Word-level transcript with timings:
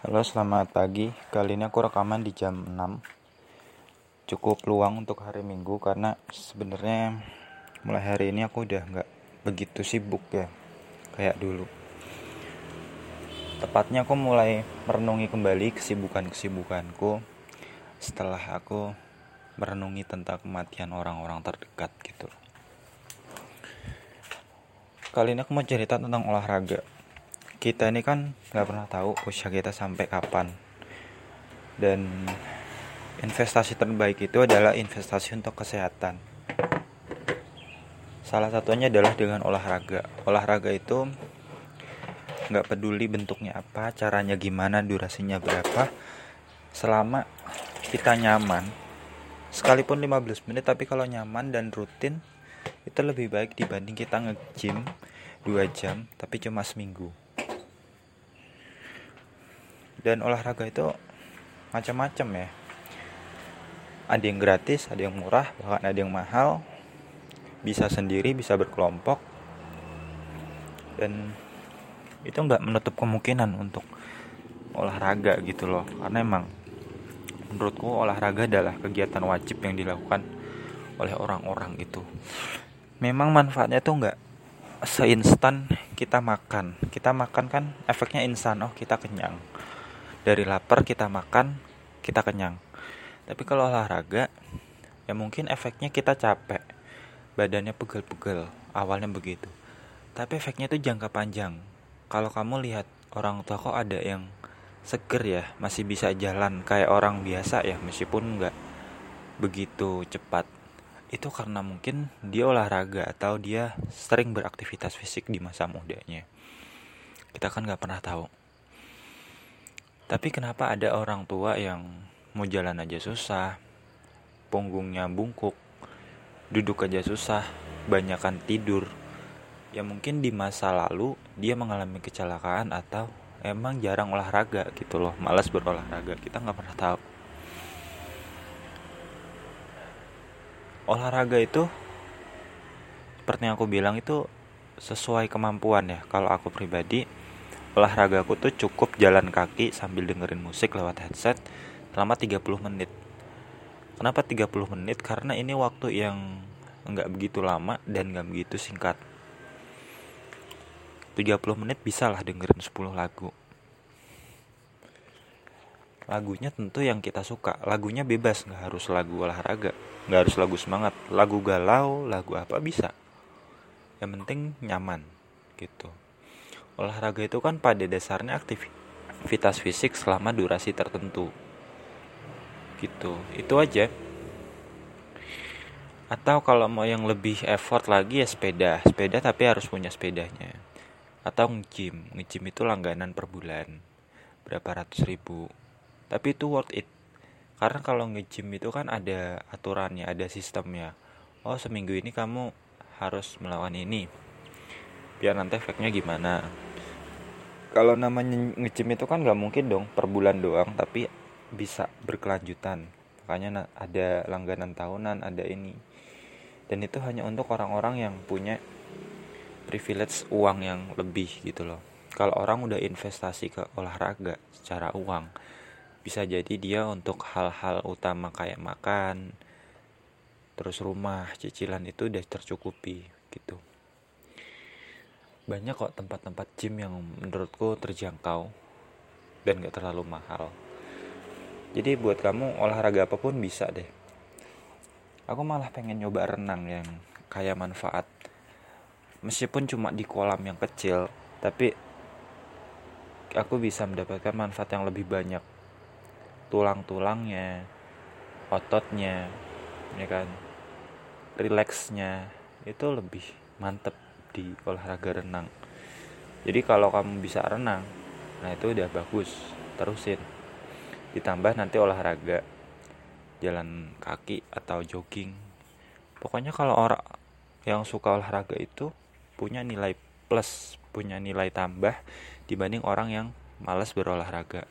Halo 0.00 0.24
selamat 0.24 0.72
pagi. 0.72 1.12
Kali 1.28 1.60
ini 1.60 1.68
aku 1.68 1.84
rekaman 1.84 2.24
di 2.24 2.32
jam 2.32 2.64
6 2.64 4.32
Cukup 4.32 4.64
luang 4.64 5.04
untuk 5.04 5.20
hari 5.20 5.44
minggu 5.44 5.76
Karena 5.76 6.16
sebenarnya 6.32 7.20
mulai 7.84 8.08
hari 8.08 8.32
ini 8.32 8.40
aku 8.40 8.64
udah 8.64 8.80
nggak 8.80 9.08
begitu 9.44 9.84
sibuk 9.84 10.24
ya 10.32 10.48
Kayak 11.12 11.36
dulu. 11.36 11.68
Tepatnya 13.60 14.08
aku 14.08 14.16
mulai 14.16 14.64
merenungi 14.88 15.28
kembali 15.28 15.76
kesibukan-kesibukanku 15.76 17.20
Setelah 18.00 18.56
aku 18.56 18.96
merenungi 19.60 20.08
tentang 20.08 20.40
kematian 20.40 20.96
orang-orang 20.96 21.44
terdekat 21.44 21.92
gitu. 22.00 22.32
Kali 25.12 25.36
ini 25.36 25.44
aku 25.44 25.52
mau 25.52 25.60
cerita 25.60 26.00
tentang 26.00 26.24
olahraga 26.24 26.99
kita 27.60 27.92
ini 27.92 28.00
kan 28.00 28.32
nggak 28.56 28.66
pernah 28.66 28.88
tahu 28.88 29.12
usia 29.28 29.52
kita 29.52 29.68
sampai 29.68 30.08
kapan. 30.08 30.48
Dan 31.76 32.08
investasi 33.20 33.76
terbaik 33.76 34.16
itu 34.24 34.40
adalah 34.40 34.72
investasi 34.72 35.36
untuk 35.36 35.60
kesehatan. 35.60 36.16
Salah 38.24 38.48
satunya 38.48 38.88
adalah 38.88 39.12
dengan 39.12 39.44
olahraga. 39.44 40.08
Olahraga 40.24 40.72
itu 40.72 41.04
nggak 42.48 42.64
peduli 42.64 43.06
bentuknya 43.12 43.52
apa 43.60 43.92
caranya 43.92 44.40
gimana 44.40 44.80
durasinya 44.80 45.36
berapa. 45.36 45.92
Selama 46.72 47.28
kita 47.92 48.16
nyaman 48.16 48.64
sekalipun 49.52 50.00
15 50.00 50.48
menit 50.48 50.64
tapi 50.64 50.88
kalau 50.88 51.04
nyaman 51.04 51.52
dan 51.52 51.68
rutin 51.68 52.24
itu 52.88 53.00
lebih 53.04 53.28
baik 53.28 53.52
dibanding 53.58 53.98
kita 53.98 54.22
nge-gym 54.22 54.86
2 55.42 55.66
jam 55.74 56.06
tapi 56.14 56.38
cuma 56.38 56.62
seminggu 56.62 57.10
dan 60.00 60.24
olahraga 60.24 60.64
itu 60.64 60.88
macam-macam 61.70 62.28
ya. 62.44 62.48
Ada 64.10 64.24
yang 64.26 64.38
gratis 64.42 64.90
ada 64.90 65.06
yang 65.06 65.14
murah 65.14 65.52
bahkan 65.60 65.82
ada 65.86 65.98
yang 65.98 66.10
mahal. 66.10 66.64
Bisa 67.60 67.92
sendiri 67.92 68.32
bisa 68.32 68.56
berkelompok. 68.56 69.20
Dan 70.96 71.32
itu 72.24 72.36
nggak 72.36 72.64
menutup 72.64 72.96
kemungkinan 72.96 73.52
untuk 73.56 73.84
olahraga 74.72 75.38
gitu 75.44 75.68
loh. 75.68 75.84
Karena 75.84 76.24
emang 76.24 76.44
menurutku 77.52 77.86
olahraga 77.86 78.48
adalah 78.48 78.74
kegiatan 78.80 79.22
wajib 79.22 79.60
yang 79.62 79.76
dilakukan 79.76 80.24
oleh 80.96 81.14
orang-orang 81.16 81.76
itu. 81.80 82.00
Memang 83.00 83.32
manfaatnya 83.32 83.80
tuh 83.80 84.00
nggak 84.00 84.16
seinstan 84.84 85.68
kita 85.96 86.24
makan. 86.24 86.76
Kita 86.88 87.12
makan 87.12 87.44
kan 87.52 87.64
efeknya 87.84 88.24
instan 88.24 88.64
oh 88.64 88.72
kita 88.72 88.96
kenyang 88.96 89.36
dari 90.20 90.44
lapar 90.44 90.84
kita 90.84 91.08
makan 91.08 91.56
kita 92.04 92.20
kenyang. 92.20 92.60
Tapi 93.24 93.42
kalau 93.46 93.68
olahraga 93.68 94.28
ya 95.08 95.12
mungkin 95.16 95.48
efeknya 95.48 95.88
kita 95.88 96.16
capek. 96.16 96.60
Badannya 97.38 97.72
pegel-pegel 97.72 98.50
awalnya 98.76 99.08
begitu. 99.08 99.48
Tapi 100.12 100.36
efeknya 100.36 100.68
itu 100.68 100.82
jangka 100.82 101.08
panjang. 101.08 101.62
Kalau 102.10 102.28
kamu 102.28 102.60
lihat 102.66 102.86
orang 103.14 103.46
tua 103.46 103.56
kok 103.56 103.76
ada 103.76 103.96
yang 104.02 104.26
seger 104.82 105.22
ya 105.22 105.44
masih 105.60 105.84
bisa 105.84 106.10
jalan 106.16 106.64
kayak 106.64 106.88
orang 106.88 107.20
biasa 107.20 107.62
ya 107.62 107.76
meskipun 107.80 108.40
nggak 108.40 108.54
begitu 109.38 110.04
cepat. 110.10 110.44
Itu 111.10 111.30
karena 111.30 111.62
mungkin 111.62 112.10
dia 112.22 112.46
olahraga 112.50 113.06
atau 113.06 113.38
dia 113.38 113.78
sering 113.90 114.34
beraktivitas 114.34 114.94
fisik 114.98 115.30
di 115.30 115.38
masa 115.38 115.70
mudanya. 115.70 116.26
Kita 117.30 117.46
kan 117.50 117.62
nggak 117.62 117.80
pernah 117.82 118.02
tahu 118.02 118.39
tapi 120.10 120.34
kenapa 120.34 120.74
ada 120.74 120.90
orang 120.98 121.22
tua 121.22 121.54
yang 121.54 121.86
mau 122.34 122.42
jalan 122.42 122.82
aja 122.82 122.98
susah, 122.98 123.62
punggungnya 124.50 125.06
bungkuk, 125.06 125.54
duduk 126.50 126.82
aja 126.82 126.98
susah, 126.98 127.46
banyakkan 127.86 128.42
tidur. 128.42 128.90
Ya 129.70 129.86
mungkin 129.86 130.18
di 130.18 130.34
masa 130.34 130.74
lalu 130.74 131.14
dia 131.38 131.54
mengalami 131.54 132.02
kecelakaan 132.02 132.74
atau 132.74 133.06
emang 133.46 133.78
jarang 133.78 134.10
olahraga 134.10 134.74
gitu 134.74 134.98
loh, 134.98 135.14
malas 135.22 135.46
berolahraga. 135.46 136.18
Kita 136.18 136.42
nggak 136.42 136.58
pernah 136.58 136.74
tahu. 136.74 136.98
Olahraga 140.90 141.38
itu 141.38 141.70
seperti 143.22 143.46
yang 143.46 143.54
aku 143.54 143.70
bilang 143.70 143.94
itu 143.94 144.26
sesuai 144.82 145.30
kemampuan 145.30 145.86
ya. 145.86 146.02
Kalau 146.10 146.34
aku 146.34 146.50
pribadi 146.50 147.06
olahraga 147.70 148.26
aku 148.26 148.34
tuh 148.34 148.50
cukup 148.50 148.98
jalan 148.98 149.30
kaki 149.30 149.70
sambil 149.70 150.02
dengerin 150.02 150.42
musik 150.42 150.74
lewat 150.74 151.06
headset 151.06 151.38
selama 151.94 152.18
30 152.18 152.42
menit. 152.66 152.90
Kenapa 153.94 154.26
30 154.26 154.50
menit? 154.74 154.98
Karena 154.98 155.38
ini 155.38 155.54
waktu 155.54 156.02
yang 156.02 156.42
nggak 156.88 157.08
begitu 157.12 157.38
lama 157.44 157.78
dan 157.86 158.10
nggak 158.10 158.26
begitu 158.26 158.56
singkat. 158.58 158.98
30 161.14 161.36
menit 161.54 161.78
bisa 161.84 162.10
lah 162.10 162.24
dengerin 162.24 162.58
10 162.58 162.72
lagu. 162.90 163.30
Lagunya 166.10 166.50
tentu 166.50 166.82
yang 166.82 166.98
kita 166.98 167.22
suka. 167.22 167.60
Lagunya 167.62 168.02
bebas, 168.02 168.42
nggak 168.48 168.66
harus 168.66 168.90
lagu 168.90 169.22
olahraga, 169.22 169.70
nggak 170.10 170.20
harus 170.26 170.34
lagu 170.40 170.56
semangat. 170.58 170.96
Lagu 171.06 171.38
galau, 171.38 172.02
lagu 172.08 172.34
apa 172.34 172.58
bisa. 172.58 172.90
Yang 174.02 174.10
penting 174.18 174.40
nyaman 174.64 175.06
gitu 175.60 175.99
olahraga 176.80 177.20
itu 177.28 177.44
kan 177.44 177.60
pada 177.60 177.84
dasarnya 177.84 178.40
aktivitas 178.40 179.60
fisik 179.60 179.92
selama 179.92 180.32
durasi 180.32 180.72
tertentu. 180.72 181.28
Gitu. 182.80 183.12
Itu 183.36 183.60
aja. 183.60 183.92
Atau 186.08 186.40
kalau 186.40 186.66
mau 186.72 186.88
yang 186.88 187.04
lebih 187.04 187.44
effort 187.44 187.84
lagi 187.86 188.24
ya 188.24 188.26
sepeda. 188.26 188.80
Sepeda 188.80 189.20
tapi 189.20 189.44
harus 189.44 189.68
punya 189.68 189.92
sepedanya. 189.92 190.56
Atau 191.20 191.52
nge-gym. 191.52 192.08
Nge-gym 192.16 192.48
itu 192.48 192.64
langganan 192.64 193.12
per 193.12 193.28
bulan. 193.28 193.84
Berapa 194.48 194.80
ratus 194.80 195.04
ribu. 195.04 195.52
Tapi 196.08 196.32
itu 196.32 196.48
worth 196.48 196.72
it. 196.72 196.88
Karena 197.60 197.84
kalau 197.84 198.08
nge-gym 198.08 198.48
itu 198.56 198.72
kan 198.72 198.88
ada 198.88 199.44
aturannya 199.52 200.08
ada 200.08 200.24
sistemnya. 200.32 200.96
Oh 201.44 201.60
seminggu 201.60 201.92
ini 201.92 202.08
kamu 202.08 202.56
harus 203.04 203.36
melawan 203.44 203.76
ini. 203.76 204.08
Biar 205.20 205.36
nanti 205.36 205.60
efeknya 205.60 205.92
gimana 205.92 206.40
kalau 207.70 207.94
namanya 207.94 208.54
ngecim 208.58 208.90
itu 208.94 209.06
kan 209.06 209.22
nggak 209.22 209.38
mungkin 209.38 209.70
dong 209.70 209.84
per 209.90 210.10
bulan 210.10 210.42
doang 210.42 210.74
tapi 210.74 211.06
bisa 211.54 211.86
berkelanjutan. 212.02 212.86
Makanya 213.26 213.70
ada 213.78 214.26
langganan 214.26 214.74
tahunan 214.74 215.22
ada 215.22 215.44
ini. 215.46 215.74
Dan 216.66 216.82
itu 216.86 217.02
hanya 217.02 217.26
untuk 217.26 217.50
orang-orang 217.50 217.98
yang 217.98 218.14
punya 218.26 218.58
privilege 219.66 220.26
uang 220.30 220.62
yang 220.62 220.80
lebih 220.94 221.30
gitu 221.46 221.66
loh. 221.66 221.82
Kalau 222.10 222.34
orang 222.34 222.66
udah 222.66 222.78
investasi 222.78 223.54
ke 223.54 223.62
olahraga 223.78 224.38
secara 224.50 224.90
uang 224.94 225.30
bisa 226.00 226.24
jadi 226.24 226.54
dia 226.56 226.88
untuk 226.88 227.20
hal-hal 227.36 227.84
utama 227.84 228.32
kayak 228.32 228.56
makan 228.56 229.36
terus 230.56 230.80
rumah 230.80 231.28
cicilan 231.36 231.84
itu 231.84 232.08
udah 232.08 232.24
tercukupi 232.24 233.04
gitu 233.28 233.60
banyak 235.50 235.74
kok 235.74 235.98
tempat-tempat 235.98 236.46
gym 236.54 236.78
yang 236.78 236.94
menurutku 236.94 237.74
terjangkau 237.74 238.46
dan 239.42 239.58
gak 239.58 239.74
terlalu 239.74 240.06
mahal. 240.06 240.46
Jadi 241.74 241.98
buat 241.98 242.22
kamu 242.22 242.62
olahraga 242.62 243.10
apa 243.10 243.18
pun 243.18 243.34
bisa 243.42 243.66
deh. 243.66 243.86
Aku 245.26 245.42
malah 245.42 245.74
pengen 245.74 245.98
nyoba 245.98 246.38
renang 246.38 246.70
yang 246.70 246.86
kayak 247.26 247.58
manfaat. 247.58 248.06
Meskipun 249.26 249.66
cuma 249.66 249.90
di 249.90 250.06
kolam 250.06 250.38
yang 250.46 250.54
kecil 250.54 251.10
tapi 251.42 251.74
aku 253.34 253.58
bisa 253.58 253.90
mendapatkan 253.90 254.34
manfaat 254.38 254.70
yang 254.70 254.86
lebih 254.86 255.02
banyak. 255.02 255.42
Tulang-tulangnya 256.46 257.66
ototnya 258.54 259.26
ya 259.98 260.06
kan? 260.06 260.30
Rileksnya 261.34 262.30
itu 262.66 262.86
lebih 262.94 263.26
mantep 263.58 264.09
di 264.34 264.54
olahraga 264.66 265.22
renang. 265.22 265.46
Jadi 266.46 266.60
kalau 266.64 266.88
kamu 266.88 267.20
bisa 267.20 267.44
renang 267.44 267.84
nah 268.40 268.50
itu 268.56 268.72
udah 268.72 268.88
bagus 268.88 269.28
terusin. 269.76 270.20
Ditambah 271.12 271.52
nanti 271.58 271.76
olahraga 271.76 272.40
jalan 273.44 273.92
kaki 274.00 274.44
atau 274.48 274.80
jogging. 274.80 275.36
Pokoknya 276.20 276.52
kalau 276.52 276.76
orang 276.76 277.04
yang 277.68 277.84
suka 277.84 278.16
olahraga 278.16 278.56
itu 278.56 278.92
punya 279.36 279.60
nilai 279.60 279.96
plus 280.28 280.80
punya 280.90 281.20
nilai 281.20 281.50
tambah 281.52 281.96
dibanding 282.48 282.82
orang 282.84 283.08
yang 283.10 283.26
malas 283.60 283.92
berolahraga 283.92 284.64